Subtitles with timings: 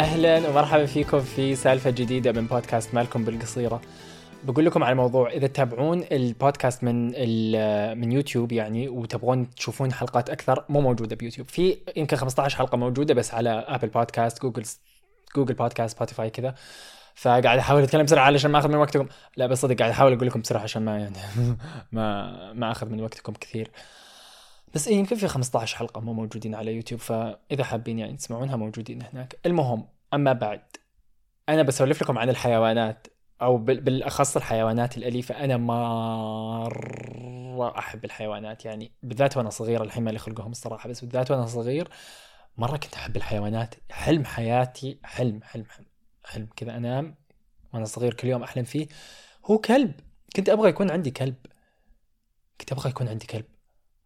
[0.00, 3.80] أهلا ومرحبا فيكم في سالفة جديدة من بودكاست مالكم بالطويلة.
[4.44, 7.06] بقول لكم على موضوع إذا تتابعون البودكاست من
[8.00, 11.48] من يوتيوب يعني وتبغون تشوفون حلقات أكثر مو موجودة بيوتيوب.
[11.48, 14.62] في يمكن 15 حلقة موجودة بس على ابل بودكاست جوجل
[15.36, 16.54] جوجل بودكاست سبوتيفاي كذا.
[17.14, 19.08] فقاعد أحاول أتكلم بسرعة علشان ما أخذ من وقتكم.
[19.36, 21.16] لا بس صدق قاعد أحاول أقول لكم بسرعة عشان ما يعني
[21.92, 23.70] ما ما أخذ من وقتكم كثير.
[24.74, 29.02] بس إيه يمكن في 15 حلقة مو موجودين على يوتيوب فإذا حابين يعني تسمعونها موجودين
[29.02, 29.40] هناك.
[29.46, 30.62] المهم أما بعد
[31.48, 33.06] أنا بسولف لكم عن الحيوانات
[33.42, 35.44] أو بالأخص الحيوانات الأليفة.
[35.44, 36.68] أنا مرة
[37.78, 41.88] أحب الحيوانات يعني بالذات وأنا صغير الحين ما لي خلقهم الصراحة بس بالذات وأنا صغير
[42.56, 43.74] مرة كنت أحب الحيوانات.
[43.90, 45.86] حلم حياتي حلم حلم حلم,
[46.24, 47.14] حلم كذا أنام
[47.74, 48.88] وأنا صغير كل يوم أحلم فيه.
[49.46, 49.92] هو كلب.
[50.36, 51.36] كنت أبغى يكون عندي كلب.
[52.60, 53.44] كنت أبغى يكون عندي كلب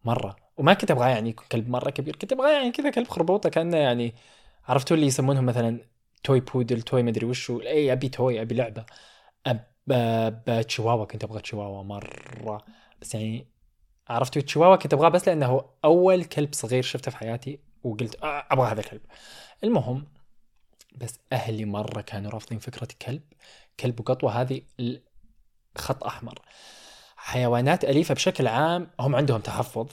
[0.03, 0.44] مرة.
[0.57, 3.77] وما كنت أبغى يعني يكون كلب مرة كبير كنت أبغى يعني كذا كلب خربوطة كأنه
[3.77, 4.13] يعني
[4.67, 5.79] عرفتوا اللي يسمونهم مثلا
[6.23, 8.85] توي بودل توي مدري وشو إي أبي توي أبي لعبة.
[9.45, 9.63] اب
[10.67, 12.65] تشيواوا كنت أبغى تشيواوا مرة.
[13.01, 13.47] بس يعني
[14.07, 18.71] عرفتوا تشيواوا كنت أبغاه بس لأنه أول كلب صغير شفته في حياتي وقلت آه، أبغى
[18.71, 19.01] هذا الكلب.
[19.63, 20.07] المهم
[20.95, 23.21] بس أهلي مرة كانوا رافضين فكرة كلب
[23.79, 24.61] كلب وقطوة هذه
[25.77, 26.39] خط أحمر.
[27.15, 29.87] حيوانات أليفة بشكل عام هم عندهم تحفظ.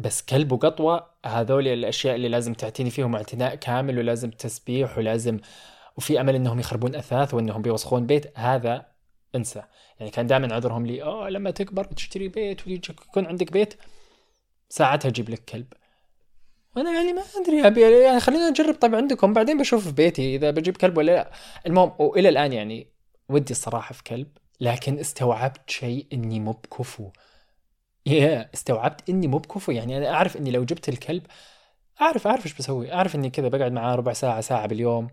[0.00, 5.38] بس كلب وقطوة هذول الأشياء اللي لازم تعتني فيهم اعتناء كامل ولازم تسبيح ولازم
[5.96, 8.86] وفي أمل إنهم يخربون أثاث وإنهم بيوسخون بيت هذا
[9.34, 9.62] انسى.
[10.00, 13.74] يعني كان دائما عذرهم لي آه لما تكبر وتشتري بيت ويكون عندك بيت
[14.68, 15.66] ساعتها أجيب لك كلب.
[16.76, 20.50] وأنا يعني ما أدري أبي يعني خلينا نجرب طيب عندكم بعدين بشوف في بيتي إذا
[20.50, 21.30] بجيب كلب ولا لا.
[21.66, 22.86] المهم وإلى الآن يعني
[23.28, 24.28] ودي الصراحة في كلب
[24.60, 27.10] لكن استوعبت شيء إني مو بكفو.
[28.18, 28.54] yeah.
[28.54, 29.72] استوعبت إني مو بكفو.
[29.72, 31.22] يعني أنا أعرف إني لو جبت الكلب
[32.00, 32.92] أعرف أعرف إيش بسوي.
[32.92, 35.08] أعرف إني كذا بقعد معاه ربع ساعة ساعة باليوم.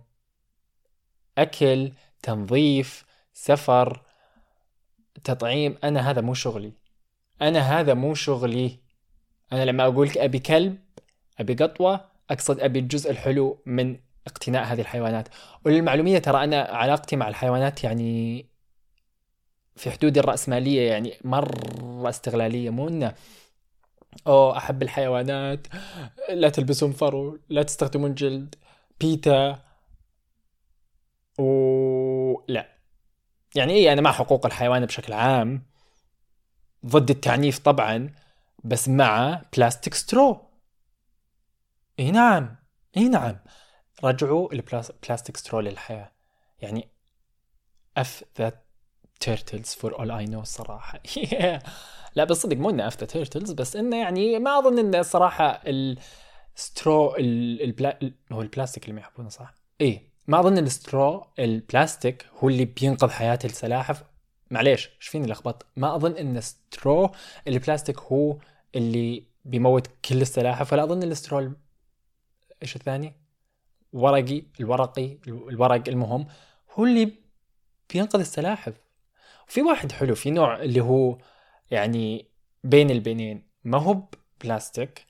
[1.38, 1.92] أكل
[2.24, 4.02] تنظيف سفر
[5.24, 5.78] تطعيم.
[5.84, 6.72] أنا هذا مو شغلي.
[7.42, 8.80] أنا هذا مو شغلي.
[9.54, 10.78] أنا لما أقول أبي كلب
[11.40, 15.28] أبي قطوة أقصد أبي الجزء الحلو من اقتناء هذه الحيوانات.
[15.66, 18.46] وللمعلوميه ترى أنا علاقتي مع الحيوانات يعني
[19.78, 23.16] في حدود الرأسمالية يعني مرة استغلالية مو إنه
[24.28, 25.68] أوه أحب الحيوانات
[26.30, 28.56] لا تلبسون فرو لا تستخدمون جلد
[29.00, 29.68] PETA.
[31.40, 32.78] و لا.
[33.56, 35.66] يعني إيه أنا مع حقوق الحيوان بشكل عام
[36.86, 38.14] ضد التعنيف طبعا
[38.64, 40.42] بس مع plastic straw
[42.00, 42.56] إي نعم
[42.98, 43.38] إي نعم.
[44.04, 46.12] رجعوا ال plastic straw للحياة.
[46.60, 46.90] يعني
[47.98, 48.67] F that
[49.20, 51.02] turtles for all I know الصراحه
[52.16, 55.62] لا بس صدق مو انه F the turtles بس إنه يعني ما أظن إنه الصراحه
[56.58, 58.12] ال straw البلا...
[58.32, 60.12] هو البلاستيك اللي ما يحبونه صح؟ إيه.
[60.28, 64.04] ما أظن ال straw البلاستيك هو اللي بينقذ حياة السلاحف.
[64.52, 67.12] معليش إيش فيني لخبط؟ ما أظن إن straw
[67.48, 68.38] البلاستيك هو
[68.76, 71.52] اللي بيموت كل السلاحف ولا أظن ال straw
[72.62, 73.14] إيش الثاني؟
[73.94, 76.28] ورقي الورقي الورق المهم
[76.74, 77.12] هو اللي
[77.94, 78.74] بينقذ السلاحف.
[79.48, 81.18] في واحد حلو في نوع اللي هو
[81.72, 82.32] يعني
[82.64, 84.04] بين البينين ما هو
[84.44, 85.06] بلاستيك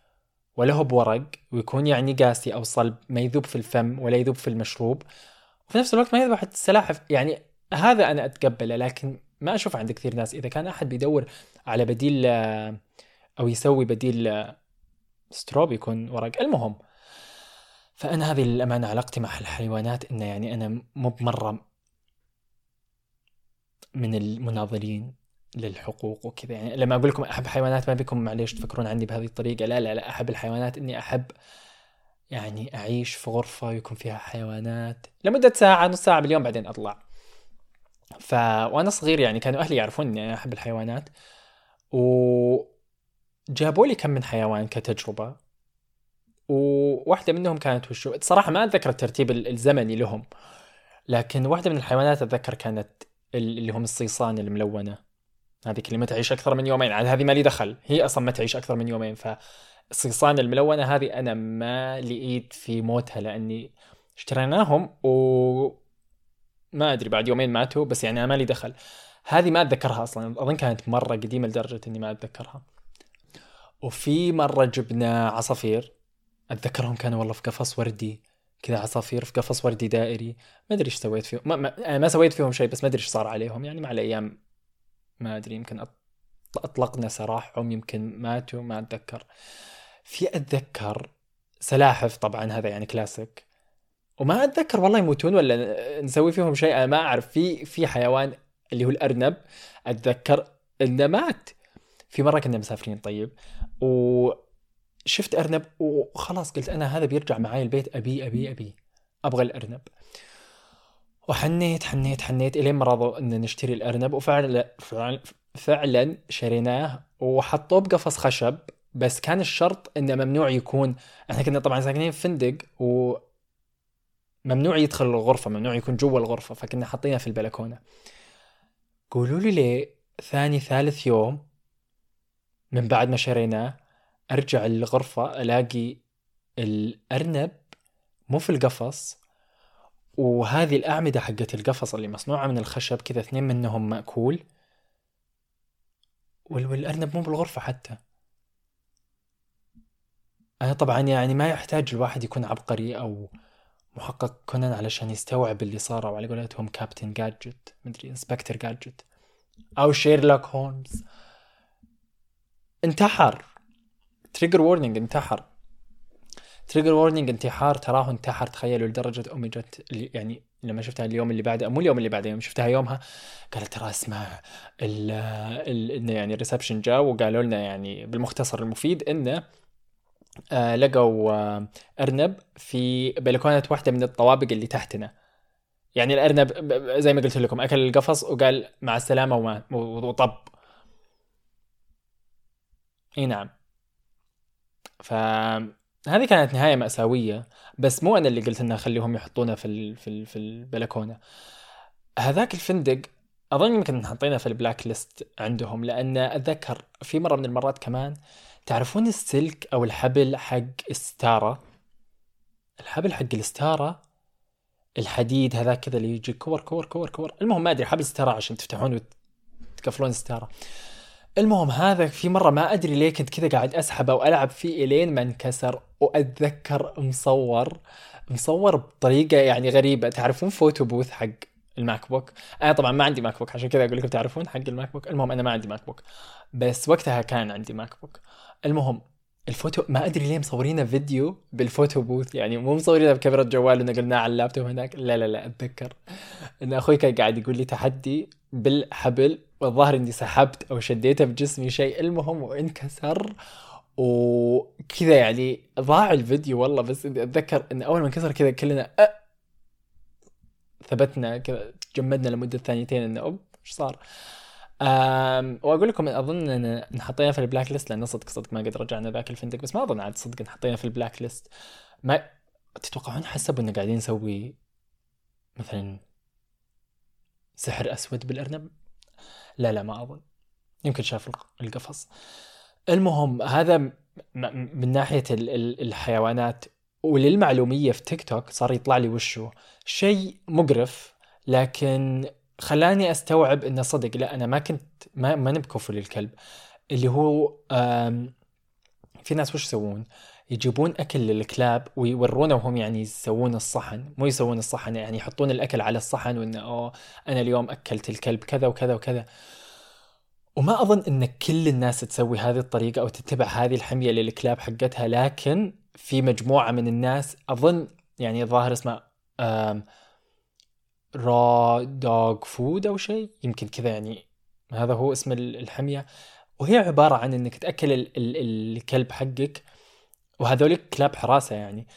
[0.58, 4.48] ولا هو بورق ويكون يعني قاسي أو صلب ما يذوب في الفم ولا يذوب في
[4.48, 5.04] المشروب
[5.70, 7.02] وفي نفس الوقت ما يذبح السلاحف.
[7.10, 7.42] يعني
[7.74, 10.34] هذا أنا أتقبله لكن ما أشوف عند كثير ناس.
[10.34, 11.26] إذا كان أحد بيدور
[11.68, 12.26] على بديل
[13.40, 14.46] أو يسوي بديل
[15.32, 16.42] ستروب يكون ورق.
[16.42, 16.76] المهم
[17.96, 21.67] فأنا هذه للأمانة علاقتي مع الحيوانات إنه يعني أنا مو بمرة
[23.98, 25.14] من المناضلين
[25.56, 26.54] للحقوق وكذا.
[26.54, 29.66] يعني لما أقول لكم أحب حيوانات ما بكم معليش تفكرون عني بهذه الطريقة.
[29.66, 31.32] لا لا لا أحب الحيوانات إني أحب
[32.32, 37.00] يعني أعيش في غرفة ويكون فيها حيوانات لمدة ساعة نص ساعة باليوم بعدين أطلع.
[38.20, 41.10] ف وأنا صغير يعني كانوا أهلي يعرفون إني أحب الحيوانات.
[41.92, 42.78] و
[43.50, 45.36] جابوا لي كم من حيوان كتجربة.
[46.50, 50.24] وواحدة منهم كانت وشو صراحة ما أتذكر الترتيب الزمني لهم.
[51.08, 52.88] لكن واحدة من الحيوانات أتذكر كانت
[53.36, 54.98] اللي هم الصيصان الملونة.
[55.66, 56.92] هذه كلمة تعيش أكثر من يومين.
[56.92, 57.78] عاد هذه ما لي دخل.
[57.86, 59.16] هي أصلا ما تعيش أكثر من يومين.
[59.16, 63.72] فالصيصان الملونة هذه أنا ما لقيت في موتها لأني
[64.18, 65.72] اشتريناهم و
[66.74, 68.74] ما أدري بعد يومين ماتوا بس يعني أنا ما لي دخل.
[69.26, 70.42] هذه ما أتذكرها أصلا.
[70.42, 72.62] أظن كانت مرة قديمة لدرجة إني ما أتذكرها.
[73.82, 75.94] وفي مرة جبنا عصافير.
[76.52, 78.22] أتذكرهم كانوا والله في قفص وردي.
[78.62, 80.36] كذا عصافير في قفص وردي دائري.
[80.70, 81.42] ما أدري إيش سويت فيهم.
[81.46, 83.66] ما, ما, ما سويت فيهم شيء بس ما أدري إيش صار عليهم.
[83.66, 84.44] يعني مع الأيام
[85.20, 85.86] ما أدري يمكن
[86.58, 89.26] أطلقنا سراحهم يمكن ماتوا ما أتذكر.
[90.04, 91.10] في أتذكر
[91.60, 93.46] سلاحف طبعا هذا يعني كلاسيك.
[94.20, 96.74] وما أتذكر والله يموتون ولا نسوي فيهم شيء.
[96.74, 97.28] أنا ما أعرف.
[97.28, 98.34] في في حيوان
[98.74, 99.38] اللي هو الأرنب.
[99.88, 100.48] أتذكر
[100.82, 101.50] إنه مات.
[102.10, 103.32] في مرة كنا مسافرين طيب.
[105.08, 107.96] وشفت أرنب وخلاص قلت أنا هذا بيرجع معي البيت.
[107.96, 108.76] أبي أبي أبي.
[109.26, 109.82] أبغى الأرنب.
[111.28, 114.14] وحنيت حنيت حنيت إلين ما رضوا إن نشتري الأرنب.
[114.14, 115.20] وفعلا فعلا,
[115.56, 118.58] فعلا شريناه وحطوه بقفص خشب.
[118.94, 120.96] بس كان الشرط إنه ممنوع يكون
[121.32, 123.18] إحنا كنا طبعا ساكنين في فندق و
[124.46, 126.56] ممنوع يدخل الغرفة ممنوع يكون جوا الغرفة.
[126.56, 127.80] فكنا حاطينه في البلكونة.
[129.12, 129.90] قولوا لي ليه
[130.24, 131.48] ثاني ثالث يوم
[132.72, 133.87] من بعد ما شريناه
[134.32, 135.98] أرجع الغرفة ألاقي
[136.60, 137.52] الأرنب
[138.30, 139.18] مو في القفص
[140.18, 144.44] وهذه الأعمدة حقت القفص اللي مصنوعة من الخشب كذا اثنين منهم مأكول.
[146.46, 147.98] والأرنب مو بالغرفة حتى.
[150.62, 153.30] أنا طبعا يعني ما يحتاج الواحد يكون عبقري أو
[153.96, 159.06] محقق كونان علشان يستوعب اللي صار أو على قولتهم captain Gadget مدري Inspector Gadget
[159.78, 161.04] أو شيرلوك هولمز
[162.84, 163.46] انتحر
[164.38, 165.44] تريجر وورنينج انتحر.
[166.68, 171.70] تريجر وورنينج انتحار تراه انتحر تخيلوا لدرجة امي جت يعني لما شفتها اليوم اللي بعده
[171.70, 173.00] مو اليوم اللي بعده يوم شفتها يومها
[173.54, 174.42] قالت ترى اسمع
[174.82, 179.44] إنه يعني ال reception جاء وقالوا لنا يعني بالمختصر المفيد إنه
[180.52, 181.68] آه لقوا آه
[182.00, 185.14] أرنب في بلكونة واحدة من الطوابق اللي تحتنا.
[185.96, 190.38] يعني الأرنب زي ما قلت لكم أكل القفص وقال مع السلامة وما وطب.
[193.18, 193.57] إي نعم.
[195.04, 195.14] ف
[196.08, 197.48] هذه كانت نهاية مأساوية
[197.78, 201.20] بس مو أنا اللي قلت إنه خليهم يحطونه في في في البلكونة.
[202.20, 203.02] هذاك الفندق
[203.52, 208.14] أظن يمكن حاطينه في البلاك ليست عندهم لأن أتذكر في مرة من المرات كمان
[208.66, 211.64] تعرفون السلك أو الحبل حق الستاره
[212.80, 214.02] الحبل حق الستاره
[214.98, 217.34] الحديد هذاك كذا اللي يجي كور كور كور كور.
[217.42, 219.00] المهم ما أدري حبل ستاره عشان تفتحون
[219.78, 220.50] وتقفلون الستاره
[221.38, 225.22] المهم هذا في مرة ما أدري ليه كنت كذا قاعد أسحبه وألعب فيه إلين ما
[225.22, 227.80] انكسر وأتذكر مصور.
[228.30, 230.10] مصور بطريقة يعني غريبة.
[230.10, 231.28] تعرفون Photo Booth حق
[231.78, 232.32] ال MacBook
[232.64, 235.44] أنا طبعا ما عندي MacBook عشان كذا أقول لكم تعرفون حق ال MacBook المهم أنا
[235.44, 236.04] ما عندي MacBook
[236.54, 238.20] بس وقتها كان عندي MacBook
[238.66, 239.02] المهم
[239.48, 242.36] الفوتو ما أدري ليه مصورينه فيديو بال Photo Booth.
[242.36, 244.96] يعني مو مصورينه بكاميرا جوال ونقلناه على اللابتوب هناك.
[244.96, 245.94] لا لا لا أتذكر.
[246.64, 252.00] إن أخوي كان قاعد يقول لي تحدي بالحبل والظاهر إني سحبت أو شديته بجسمي شيء.
[252.00, 253.34] المهم وانكسر
[253.98, 256.82] وكذا يعني ضاع الفيديو والله.
[256.82, 259.14] بس إني أتذكر إن أول ما انكسر كذا كلنا أه!
[260.90, 264.00] ثبتنا كذا تجمدنا لمدة ثانيتين إنه أوب إيش صار؟
[264.82, 269.30] وأقول لكم أظن إن حطينا في ال blacklist لأن صدق صدق ما قد رجعنا ذاك
[269.30, 271.48] الفندق بس ما أظن عاد صدق حطينا في ال blacklist.
[272.04, 272.30] ما
[272.84, 274.56] تتوقعون حسبوا إنه قاعدين نسوي
[275.58, 276.00] مثلا
[277.56, 278.70] سحر أسود بالأرنب؟
[279.58, 280.22] لا لا ما أظن.
[280.86, 281.30] يمكن شاف
[281.62, 282.10] القفص.
[282.90, 283.78] المهم هذا
[284.36, 285.24] من ناحية
[285.82, 286.66] الحيوانات
[287.04, 289.52] وللمعلومية في تيك توك صار يطلع لي وشه
[289.86, 291.14] شيء مقرف
[291.48, 292.26] لكن
[292.62, 294.18] خلاني أستوعب إنه صدق.
[294.18, 294.82] لا أنا ما كنت
[295.16, 296.30] ما ما بكفر للكلب.
[296.92, 297.54] اللي هو
[299.24, 300.04] في ناس وش يسوون؟
[300.50, 304.14] يجيبون أكل للكلاب ويورونا وهم يعني يسوون الصحن.
[304.18, 306.92] مو يسوون الصحن يعني يحطون الأكل على الصحن وإنه أوه
[307.28, 309.26] أنا اليوم أكلت الكلب كذا وكذا وكذا.
[310.56, 315.74] وما أظن إن كل الناس تسوي هذه الطريقة أو تتبع هذه الحمية للكلاب حقتها لكن
[315.96, 317.88] في مجموعة من الناس أظن
[318.20, 319.02] يعني الظاهر اسمه
[321.16, 323.30] raw dog food أو شيء.
[323.44, 324.28] يمكن كذا يعني
[324.74, 326.06] هذا هو اسم الحمية.
[326.60, 329.64] وهي عبارة عن إنك تأكل الكلب حقك.
[330.40, 331.88] وهذول كلاب حراسة يعني.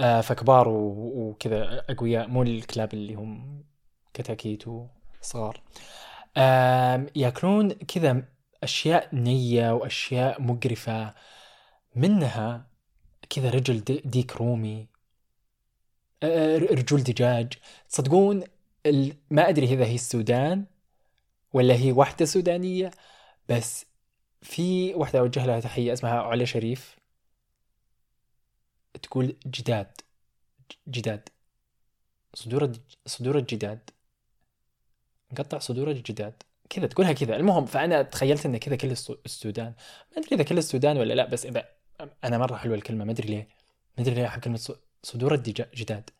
[0.00, 2.28] آه فكبار وكذا أقوياء.
[2.28, 3.64] مو الكلاب اللي هم
[4.14, 5.62] كتاكيت وصغار.
[6.36, 8.22] آه يأكلون كذا
[8.62, 11.14] أشياء نية وأشياء مقرفة.
[11.94, 12.66] منها
[13.30, 14.88] كذا رجل ديك رومي.
[16.24, 17.52] رجول دجاج.
[17.88, 18.44] تصدقون
[19.30, 20.64] ما أدري إذا هي السودان
[21.52, 22.90] ولا هي واحدة سودانية
[23.48, 23.86] بس
[24.42, 26.98] في واحدة أوجه لها تحية اسمها علا شريف.
[29.02, 29.90] تقول جداد
[30.88, 31.28] جداد.
[32.34, 32.72] صدور
[33.06, 33.90] صدور الجداد.
[35.32, 36.42] نقطع صدور الجداد.
[36.70, 37.36] كذا تقولها كذا.
[37.36, 38.90] المهم فأنا تخيلت إن كذا كل
[39.26, 39.74] السودان.
[40.12, 41.68] ما أدري إذا كل السودان ولا لا بس إذا
[42.24, 43.48] أنا مرة حلوة الكلمة ما أدري ليه.
[43.98, 44.60] ما أدري ليه أحب كلمة
[45.02, 46.10] صدور الجداد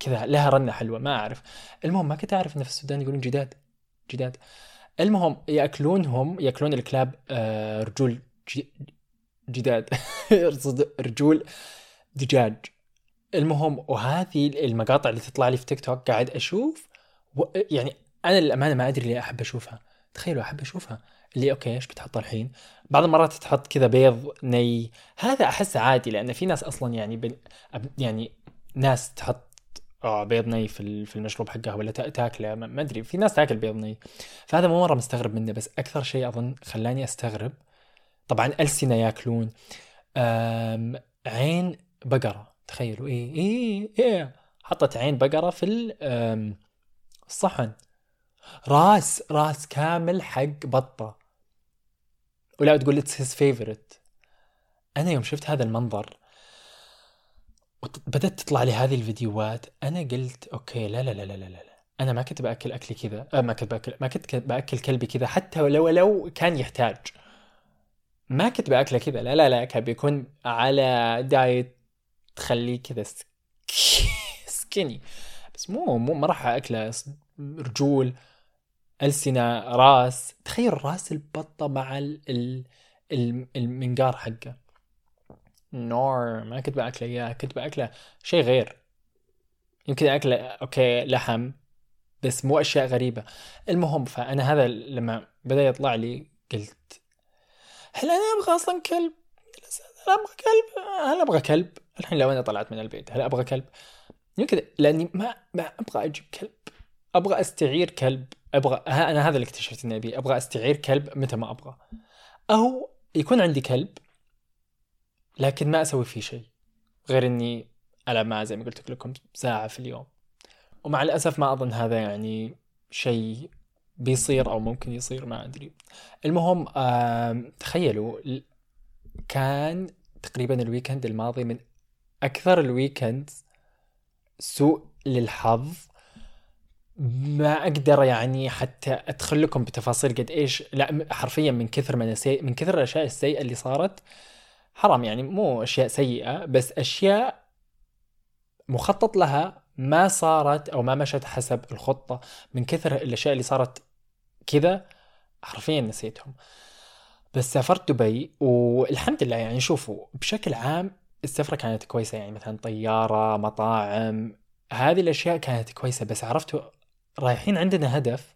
[0.00, 1.42] كذا لها رنة حلوة ما أعرف.
[1.84, 3.54] المهم ما كنت أعرف إن في السودان يقولون جداد.
[4.10, 4.36] جداد.
[5.00, 8.18] المهم يأكلونهم يأكلون الكلاب آه، رجول
[9.48, 9.88] جداد.
[11.00, 11.44] رجول
[12.16, 12.56] دجاج.
[13.34, 16.88] المهم وهذه المقاطع اللي تطلع لي في تيك توك قاعد أشوف
[17.36, 17.44] و...
[17.70, 19.80] يعني أنا للأمانة ما أدري ليه أحب أشوفها.
[20.14, 21.00] تخيلوا أحب أشوفها.
[21.36, 22.52] اللي أوكي إيش بتحط الحين؟
[22.90, 24.90] بعض المرات تحط كذا بيض ني.
[25.18, 27.40] هذا أحس عادي لأن في ناس أصلا يعني.
[27.98, 28.32] يعني
[28.74, 29.48] ناس تحط
[30.04, 33.02] آه بيض ني في في المشروب حقها ولا تاكله ما أدري.
[33.02, 33.98] في ناس تاكل بيض ني.
[34.46, 37.52] فهذا مو مرة مستغرب منه بس أكثر شيء أظن خلاني أستغرب
[38.28, 39.50] طبعا ألسنة ياكلون
[41.26, 42.54] عين بقرة.
[42.66, 44.32] تخيلوا إيه إيه إيه
[44.62, 45.94] حطت عين بقرة في
[47.28, 47.72] الصحن.
[48.68, 51.18] راس راس كامل حق بطة.
[52.60, 54.00] ولا تقول it's his favorite
[54.96, 56.16] أنا يوم شفت هذا المنظر
[58.06, 61.78] بدأت تطلع لي هذه الفيديوهات أنا قلت okay لا لا لا لا لا, لا.
[62.00, 65.26] أنا ما كنت بأكل أكلي كذا أه ما كنت بأكل ما كنت بأكل كلبي كذا
[65.26, 66.96] حتى لو لو كان يحتاج.
[68.28, 71.76] ما كنت بأكله كذا لا لا لا كان بيكون على diet
[72.36, 73.04] تخليه كذا
[74.46, 75.00] skinny.
[75.54, 76.92] بس مو مو ما راح أكله
[77.40, 78.14] رجول.
[79.02, 80.34] ألسنة راس.
[80.44, 82.64] تخيل راس البطة مع ال
[83.12, 84.56] ال المنقار حقه.
[85.72, 87.90] نور ما كنت بأكله اياه كنت بأكله.
[88.22, 88.76] شيء غير.
[89.88, 91.52] يمكن أكله okay لحم
[92.22, 93.24] بس مو أشياء غريبة.
[93.68, 97.00] المهم فأنا هذا لما بدأ يطلع لي قلت
[97.94, 99.12] هل أنا أبغى أصلا كلب؟
[100.06, 100.84] هل أبغى كلب.
[101.12, 103.64] هل أبغى كلب؟ الحين لو أنا طلعت من البيت هل أبغى كلب؟
[104.38, 106.50] يمكن لأني ما ما أبغى أجيب كلب.
[107.14, 108.26] أبغى أستعير كلب.
[108.54, 111.76] أبغى أنا هذا اللي اكتشفت إني ابي أبغى أستعير كلب متى ما أبغى.
[112.50, 113.98] أو يكون عندي كلب
[115.38, 116.44] لكن ما أسوي فيه شيء.
[117.10, 117.68] غير إني
[118.08, 120.06] ألعب معه زي ما قلت لكم ساعة في اليوم.
[120.84, 122.54] ومع الأسف ما أظن هذا يعني
[122.90, 123.50] شيء
[123.96, 125.72] بيصير أو ممكن يصير ما أدري.
[126.24, 126.64] المهم
[127.58, 128.20] تخيلوا
[129.28, 129.86] كان
[130.22, 131.58] تقريبا ال weekend الماضي من
[132.22, 133.30] أكثر ال weekend
[134.38, 135.74] سوء للحظ
[136.98, 140.64] ما أقدر يعني حتى أدخل لكم بتفاصيل قد إيش.
[140.72, 144.00] لا حرفيا من كثر من السيء من كثر الأشياء السيئة اللي صارت
[144.74, 147.44] حرام يعني مو أشياء سيئة بس أشياء
[148.68, 152.20] مخطط لها ما صارت أو ما مشت حسب الخطة.
[152.54, 153.82] من كثر الأشياء اللي صارت
[154.46, 154.86] كذا
[155.42, 156.34] حرفيا نسيتهم.
[157.34, 160.90] بس سافرت دبي والحمد لله يعني شوفوا بشكل عام
[161.24, 162.18] السفرة كانت كويسة.
[162.18, 164.36] يعني مثلا طيارة مطاعم
[164.72, 166.60] هذه الأشياء كانت كويسة بس عرفتوا
[167.18, 168.34] رايحين عندنا هدف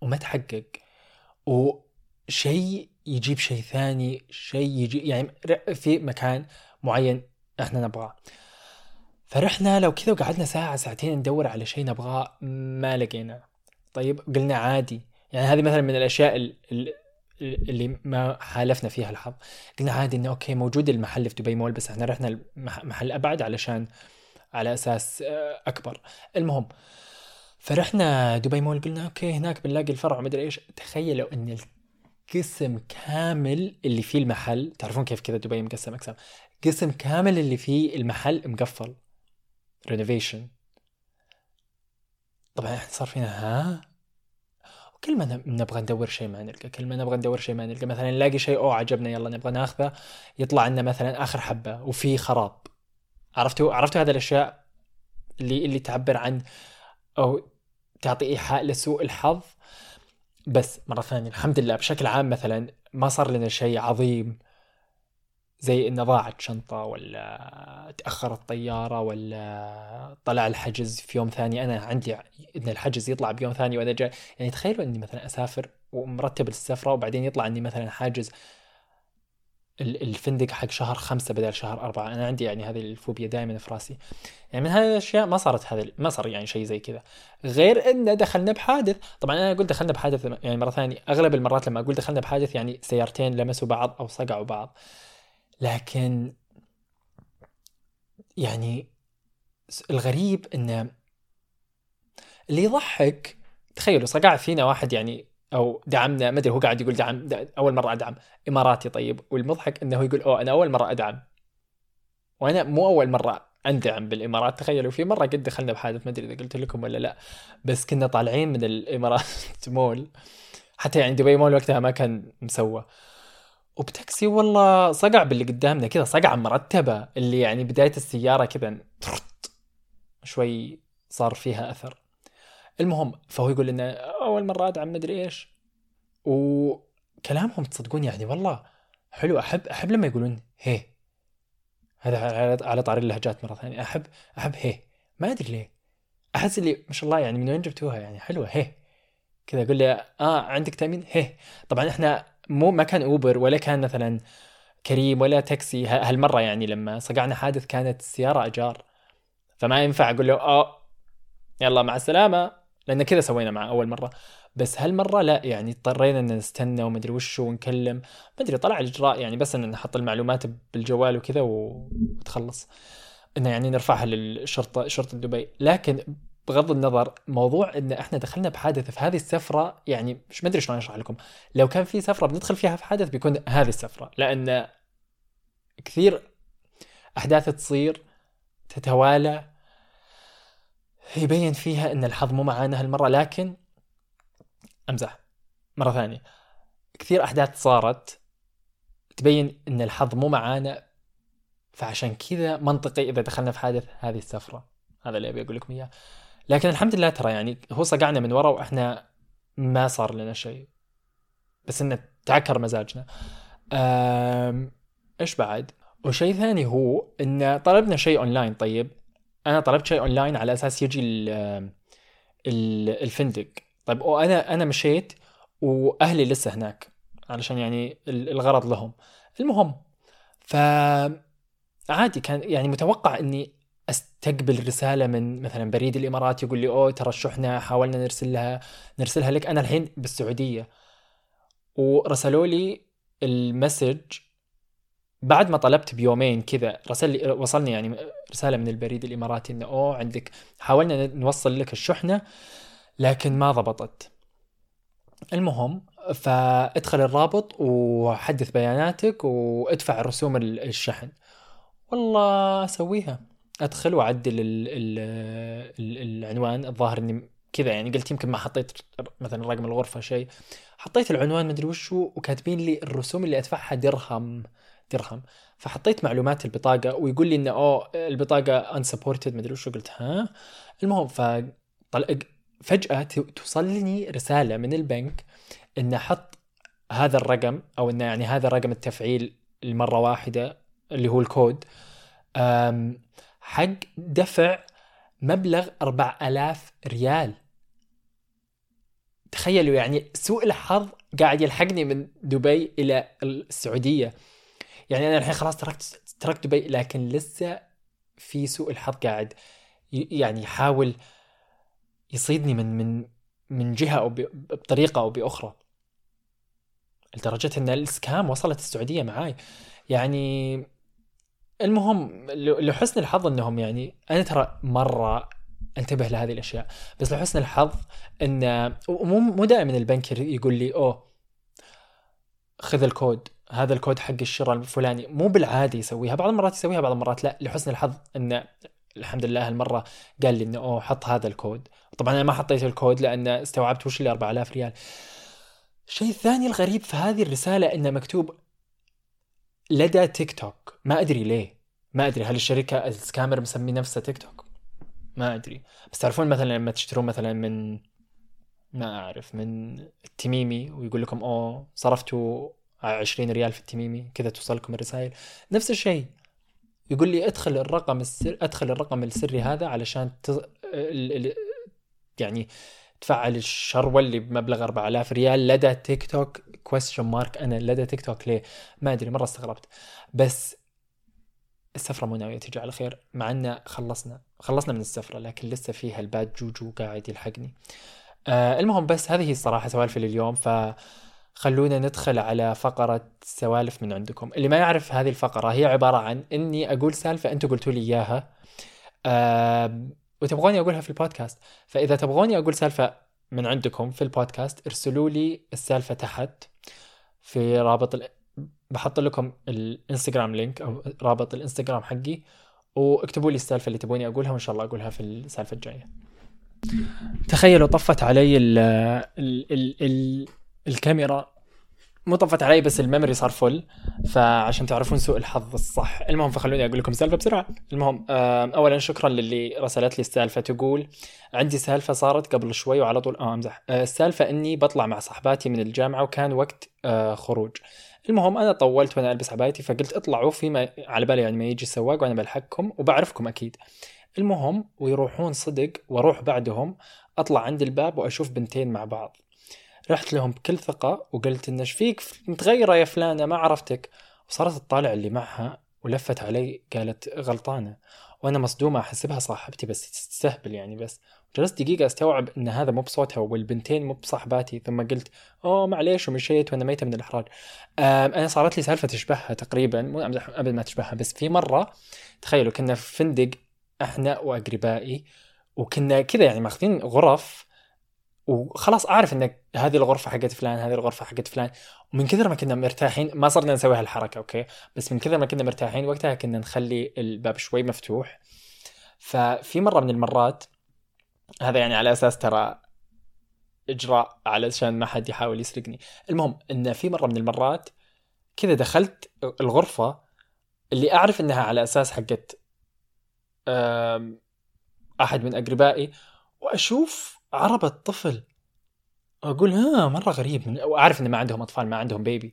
[0.00, 0.64] وما تحقق
[1.46, 5.34] وشيء يجيب شيء ثاني شيء يجي يعني
[5.74, 6.46] في مكان
[6.82, 7.22] معين
[7.60, 8.16] إحنا نبغاه.
[9.26, 12.36] فرحنا لو كذا وقعدنا ساعة ساعتين ندور على شيء نبغاه
[12.80, 13.42] ما لقينا.
[13.92, 15.00] طيب قلنا عادي.
[15.32, 16.52] يعني هذه مثلا من الأشياء
[17.40, 19.32] اللي ما حالفنا فيها الحظ.
[19.78, 23.86] قلنا عادي إنه okay موجود المحل في دبي مول بس إحنا رحنا المحل أبعد علشان
[24.52, 26.00] على أساس آه، أكبر.
[26.36, 26.68] المهم
[27.60, 30.60] فرحنا دبي مول قلنا okay هناك بنلاقي الفرع ومدري إيش.
[30.76, 31.56] تخيلوا إن
[32.28, 36.14] القسم كامل اللي فيه المحل تعرفون كيف كذا دبي مقسم أقسام؟
[36.64, 38.94] قسم كامل اللي فيه المحل مقفل.
[39.88, 40.48] رينوفيشن
[42.54, 43.80] طبعا إحنا صار فينا ها؟
[45.04, 47.86] كل ما نبغى ندور شيء ما نلقى كل ما نبغى ندور شيء ما نلقى.
[47.86, 49.92] مثلا نلاقي شيء أوه عجبنا يلا نبغى ناخذه.
[50.38, 52.60] يطلع لنا مثلا آخر حبة وفي خراب.
[53.36, 54.64] عرفتوا؟ عرفتوا هذه الأشياء
[55.40, 56.42] اللي اللي تعبر عن
[57.18, 57.48] أو
[58.02, 59.40] تعطي إيحاء لسوء الحظ.
[60.46, 64.38] بس مرة ثانية الحمد لله بشكل عام مثلا ما صار لنا شيء عظيم
[65.60, 71.64] زي انه ضاعت شنطة ولا تأخرت طيارة ولا طلع الحجز في يوم ثاني.
[71.64, 72.14] أنا عندي
[72.56, 74.10] إن الحجز يطلع بيوم ثاني وأنا جاي.
[74.38, 78.30] يعني تخيلوا إني مثلا أسافر ومرتب السفره وبعدين يطلع إني مثلا حاجز
[79.80, 82.06] الفندق حق شهر خمسة بدل شهر أربعة.
[82.06, 83.96] أنا عندي يعني هذه الفوبيا دائما في راسي.
[84.52, 87.02] يعني من هذه الأشياء ما صارت هذا ما صار يعني شيء زي كذا.
[87.44, 88.96] غير أن دخلنا بحادث.
[89.20, 90.98] طبعا أنا أقول دخلنا بحادث يعني مرة ثانية.
[91.08, 94.76] أغلب المرات لما أقول دخلنا بحادث يعني سيارتين لمسوا بعض أو صقعوا بعض.
[95.60, 96.32] لكن
[98.36, 98.86] يعني
[99.90, 100.90] الغريب إنه
[102.50, 103.36] اللي يضحك
[103.76, 107.28] تخيلوا صقع فينا واحد يعني أو دعمنا ما أدري هو قاعد يقول دعم,
[107.58, 108.14] أول مرة أدعم.
[108.48, 109.20] إماراتي طيب.
[109.30, 111.20] والمضحك إنه يقول أوه أنا أول مرة أدعم.
[112.40, 114.58] وأنا مو أول مرة أندعم بالإمارات.
[114.60, 117.16] تخيلوا في مرة قد دخلنا بحادث ما أدري إذا قلت لكم ولا لا.
[117.64, 119.24] بس كنا طالعين من الإمارات
[119.68, 120.08] مول.
[120.78, 122.84] حتى يعني دبي مول وقتها ما كان مسوى.
[123.76, 128.76] وبتاكسي والله صقع باللي قدامنا كذا صقعة مرتبة اللي يعني بداية السيارة كذا
[130.24, 130.80] شوي
[131.10, 131.94] صار فيها أثر.
[132.80, 135.48] المهم فهو يقول لنا أول مرة أدعم مدري إيش.
[136.24, 138.62] وكلامهم تصدقون يعني والله
[139.10, 139.38] حلو.
[139.38, 140.80] أحب أحب لما يقولون هي.
[142.00, 143.80] هذا على- طاري اللهجات مرة ثانية.
[143.82, 144.02] أحب
[144.38, 144.78] أحب هي.
[145.18, 145.70] ما أدري ليه.
[146.36, 148.48] أحس اللي ما شاء الله يعني من وين جبتوها يعني حلوة.
[148.50, 148.72] هي.
[149.46, 151.34] كذا أقول لي آه عندك تأمين؟ هي.
[151.68, 154.20] طبعا إحنا مو ما كان أوبر ولا كان مثلا
[154.86, 158.84] كريم ولا تاكسي هالمرة يعني لما صقعنا حادث كانت السياره أجار.
[159.58, 160.76] فما ينفع أقول له آه
[161.60, 162.59] يلا مع السلامة.
[162.86, 164.10] لأن كذا سوينا مع أول مرة.
[164.56, 167.96] بس هالمرة لا يعني اضطرينا إن نستنى ومدري وش ونكلم.
[167.96, 170.42] ما أدري طلع الإجراء يعني بس إن نحط المعلومات
[170.74, 172.68] بالجوال وكذا وتخلص.
[173.36, 175.48] إنه يعني نرفعها للشرطة شرطة دبي.
[175.60, 176.00] لكن
[176.48, 180.96] بغض النظر موضوع إن إحنا دخلنا بحادث في هذه السفرة يعني مش مدري شلون أشرح
[180.96, 181.16] لكم.
[181.54, 184.10] لو كان في سفرة بندخل فيها في حادث بيكون هذه السفرة.
[184.18, 184.66] لأن
[185.84, 186.22] كثير
[187.18, 188.02] أحداث تصير
[188.68, 189.44] تتوالى
[191.16, 193.56] يبين فيها إن الحظ مو معانا هالمرة لكن
[194.90, 195.18] أمزح
[195.76, 196.22] مرة ثانية.
[196.98, 198.20] كثير أحداث صارت
[199.16, 200.84] تبين إن الحظ مو معانا
[201.72, 204.68] فعشان كذا منطقي إذا دخلنا في حادث هذه السفرة.
[205.02, 205.90] هذا اللي أبي أقول لكم إياه.
[206.48, 209.06] لكن الحمد لله ترى يعني هو صقعنا من ورا وإحنا
[209.56, 210.68] ما صار لنا شيء.
[211.64, 213.06] بس إنه تعكر مزاجنا.
[215.20, 215.70] إيش بعد؟
[216.04, 218.99] وشيء ثاني هو إن طلبنا شيء أونلاين طيب.
[219.46, 221.28] أنا طلبت شيء اونلاين على أساس يجي ال...
[222.46, 222.90] ال...
[223.02, 223.48] الفندق.
[223.84, 225.12] طيب وأنا أنا مشيت
[225.60, 226.88] وأهلي لسه هناك
[227.30, 228.92] علشان يعني ال- الغرض لهم.
[229.40, 229.74] المهم
[230.40, 230.56] ف
[231.90, 233.52] عادي كان يعني متوقع إني
[233.88, 238.60] أستقبل رسالة من مثلا بريد الإمارات يقول لي أوه ترى الشحنه حاولنا نرسل لها
[238.98, 239.46] نرسلها لك.
[239.46, 240.68] أنا الحين بالسعودية.
[241.76, 242.80] ورسلوا لي
[243.22, 244.00] المسج
[245.22, 247.96] بعد ما طلبت بيومين كذا رسل لي وصلني يعني
[248.30, 252.22] رسالة من البريد الإماراتي إنه أوه عندك حاولنا نوصل لك الشحنة
[252.98, 254.10] لكن ما ضبطت.
[255.32, 255.82] المهم
[256.14, 261.08] فادخل الرابط وحدث بياناتك وادفع رسوم ال- الشحن.
[261.92, 263.20] والله اسويها
[263.60, 264.98] أدخل وأعدل ال ال
[265.78, 266.64] ال العنوان.
[266.64, 268.72] الظاهر إني كذا يعني قلت يمكن ما حطيت
[269.20, 270.28] مثلا رقم الغرفة شيء.
[270.78, 274.42] حطيت العنوان مدري وش هو وكاتبين لي الرسوم اللي أدفعها درهم.
[274.92, 275.22] درهم.
[275.58, 280.28] فحطيت معلومات البطاقة ويقول لي إنه أوه البطاقة unsupported مدري وش قلت ها؟
[280.82, 281.20] المهم ف
[281.90, 282.18] طل-
[282.62, 283.02] فجاه
[283.36, 285.24] توصلني رسالة من البنك
[285.78, 286.38] ان أحط
[286.92, 290.58] هذا الرقم أو إنه يعني هذا رقم التفعيل المره واحدة
[290.92, 291.64] اللي هو الكود
[293.40, 294.58] حق دفع
[295.22, 297.34] مبلغ 4000 ريال.
[299.32, 300.88] تخيلوا يعني سوء الحظ
[301.20, 304.12] قاعد يلحقني من دبي إلى السعودية.
[304.90, 307.60] يعني أنا الحين خلاص تركت تركت دبي لكن لسه
[308.16, 309.34] في سوء الحظ قاعد.
[309.92, 310.94] يعني يحاول
[312.12, 313.04] يصيدني من من
[313.50, 315.54] من جهة أو بطريقة أو بأخرى.
[317.16, 319.36] لدرجة إن السكام وصلت السعودية معاي.
[319.88, 320.56] يعني
[321.60, 325.28] المهم لحسن الحظ إنهم يعني أنا ترى مرة
[325.78, 326.66] أنتبه لهذه الأشياء
[327.00, 327.74] بس لحسن الحظ
[328.22, 331.09] إن مو مو دائما البنك يقول لي أوه
[332.60, 335.06] خذ الكود هذا الكود حق الشراء الفلاني.
[335.06, 337.38] مو بالعادي يسويها بعض المرات يسويها بعض المرات لا.
[337.40, 338.44] لحسن الحظ إن
[338.96, 339.84] الحمد لله هالمرة
[340.22, 341.68] قال لي إنه أوه حط هذا الكود.
[341.98, 344.72] طبعا أنا ما حطيت الكود لأن استوعبت وش اللي 4000 ريال.
[345.88, 348.34] الشيء الثاني الغريب في هذه الرسالة إنه مكتوب
[349.70, 350.80] لدى تيك توك.
[350.84, 351.60] ما أدري ليه.
[351.94, 354.44] ما أدري هل الشركة السكامر مسمي نفسها تيك توك؟
[355.16, 355.62] ما أدري.
[355.92, 357.80] بس تعرفون مثلا لما تشترون مثلا من
[358.72, 362.48] ما أعرف من التميمي ويقول لكم أوه صرفتوا
[362.82, 365.12] 20 ريال في التميمي كذا توصلكم الرسائل.
[365.52, 366.06] نفس الشيء
[366.90, 370.30] يقول لي ادخل الرقم السر ادخل الرقم السري هذا علشان ت...
[370.74, 371.34] ال...
[372.20, 372.48] يعني
[373.00, 378.28] تفعل الشروة اللي بمبلغ 4000 ريال لدى تيك توك question mark أنا لدى تيك توك
[378.28, 378.42] ليه؟
[378.80, 379.66] ما أدري مرة استغربت.
[380.14, 380.56] بس
[381.76, 386.00] السفرة مو ناوية تجي على خير مع ان خلصنا خلصنا من السفرة لكن لسه فيها
[386.00, 387.44] ال bad juju قاعد يلحقني.
[387.44, 394.30] آه المهم بس هذه هي الصراحة سوالفي لليوم فخلونا ندخل على فقرة سوالف من عندكم.
[394.36, 398.28] اللي ما يعرف هذه الفقرة هي عبارة عن إني أقول سالفة أنتم قلتوا لي إياها
[399.06, 399.88] آه
[400.22, 401.38] وتبغوني أقولها في البودكاست.
[401.66, 402.94] فإذا تبغوني أقول سالفة
[403.32, 406.44] من عندكم في البودكاست ارسلوا لي السالفة تحت
[407.22, 408.08] في رابط ال...
[408.70, 412.22] بحط لكم الإنستغرام link أو رابط الإنستغرام حقي
[412.76, 416.09] واكتبوا لي السالفة اللي تبوني أقولها وإن شاء الله أقولها في السالفة الجاية.
[417.28, 420.26] تخيلوا طفت علي ال ال ال ال
[420.68, 421.30] الكاميرا
[422.06, 423.64] مو طفت علي بس ال memory صار full
[424.08, 426.00] فعشان تعرفون سوء الحظ الصح.
[426.08, 427.46] المهم فخلوني أقول لكم سالفة بسرعة.
[427.72, 430.40] المهم اولا شكرا للي رسلت لي السالفة.
[430.40, 430.86] تقول
[431.34, 433.62] عندي سالفة صارت قبل شوي وعلى طول آه أمزح.
[433.70, 436.70] السالفة إني بطلع مع صحباتي من الجامعة وكان وقت
[437.14, 437.50] خروج.
[438.08, 442.02] المهم أنا طولت وأنا ألبس عبايتي فقلت اطلعوا فيما على بالي يعني ما يجي السواق
[442.02, 443.56] وأنا بلحقكم وبعرفكم أكيد.
[444.18, 446.76] المهم ويروحون صدق وأروح بعدهم
[447.18, 449.16] أطلع عند الباب وأشوف بنتين مع بعض.
[449.90, 453.90] رحت لهم بكل ثقة وقلت إن إيش فيك؟ متغيرة يا فلانة ما عرفتك.
[454.28, 457.76] وصارت تطالع اللي معها ولفت علي قالت غلطانة.
[458.22, 461.00] وأنا مصدومة أحسبها صاحبتي بس تستهبل يعني بس.
[461.36, 464.58] جلست دقيقة أستوعب إن هذا مو بصوتها والبنتين مو بصاحباتي.
[464.58, 465.08] ثم قلت
[465.44, 467.24] أوه معليش ومشيت وأنا ميتة من الإحراج.
[467.78, 471.72] أنا صارت لي سالفة تشبهها تقريبا مو ابدا ما تشبهها بس في مرة
[472.22, 473.30] تخيلوا كنا في فندق
[473.82, 475.04] إحنا وأقربائي
[475.56, 477.46] وكنا كذا يعني ماخذين غرف
[478.26, 481.50] وخلاص أعرف إن هذه الغرفة حقت فلان هذه الغرفة حقت فلان.
[481.94, 484.44] ومن كثر ما كنا مرتاحين ما صرنا نسوي هالحركة أوكي؟
[484.76, 488.20] بس من كثر ما كنا مرتاحين وقتها كنا نخلي الباب شوي مفتوح.
[488.98, 490.44] ففي مرة من المرات
[491.42, 492.60] هذا يعني على أساس ترى
[493.70, 495.80] إجراء علشان ما حد يحاول يسرقني.
[496.10, 497.68] المهم إن في مرة من المرات
[498.36, 500.00] كذا دخلت الغرفة
[500.72, 502.39] اللي أعرف إنها على أساس حقت
[505.00, 505.92] أحد من أقربائي
[506.40, 508.24] وأشوف عربة طفل.
[509.24, 510.48] أقول ها مرة غريب.
[510.48, 510.60] من...
[510.62, 512.32] وأعرف إن ما عندهم أطفال ما عندهم بيبي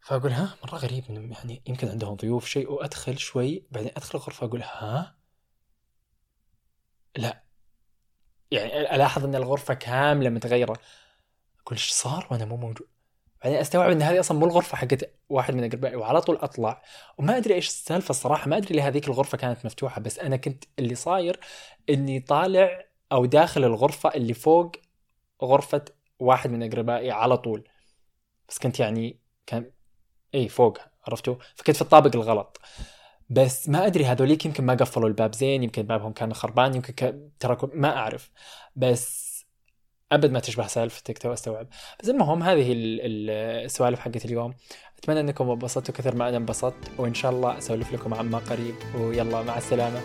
[0.00, 2.70] فأقول ها مرة غريب من يعني يمكن عندهم ضيوف شيء.
[2.72, 5.16] وأدخل شوي بعدين أدخل الغرفة أقول ها؟
[7.16, 7.44] لا.
[8.50, 10.72] يعني ألاحظ إن الغرفة كاملة متغيرة.
[11.60, 12.88] أقول إيش صار؟ وأنا مو موجود
[13.44, 16.82] بعدين أستوعب إن هذه أصلا مو الغرفة حقت واحد من أقربائي وعلى طول أطلع.
[17.18, 20.64] وما أدري إيش السالفة الصراحة ما أدري ليه هذيك الغرفة كانت مفتوحة بس أنا كنت
[20.78, 21.40] اللي صاير
[21.90, 24.76] إني طالع أو داخل الغرفة اللي فوق
[25.42, 25.84] غرفة
[26.18, 27.68] واحد من أقربائي على طول.
[28.48, 29.70] بس كنت يعني كان
[30.34, 32.60] إي فوق عرفتوا؟ فكنت في الطابق الغلط.
[33.30, 37.30] بس ما أدري هذوليك يمكن ما قفلوا الباب زين يمكن بابهم كان خربان يمكن ك...
[37.40, 38.30] تركوا ما أعرف.
[38.76, 39.33] بس
[40.14, 41.66] أبد ما تشبه سالفتك تو أستوعب.
[42.02, 44.54] بس المهم هذه السوالف حقت اليوم.
[44.98, 48.74] أتمنى أنكم انبسطتوا كثر ما أنا انبسطت وإن شاء الله أسولف لكم عما قريب.
[48.98, 50.00] ويلا مع السلامة.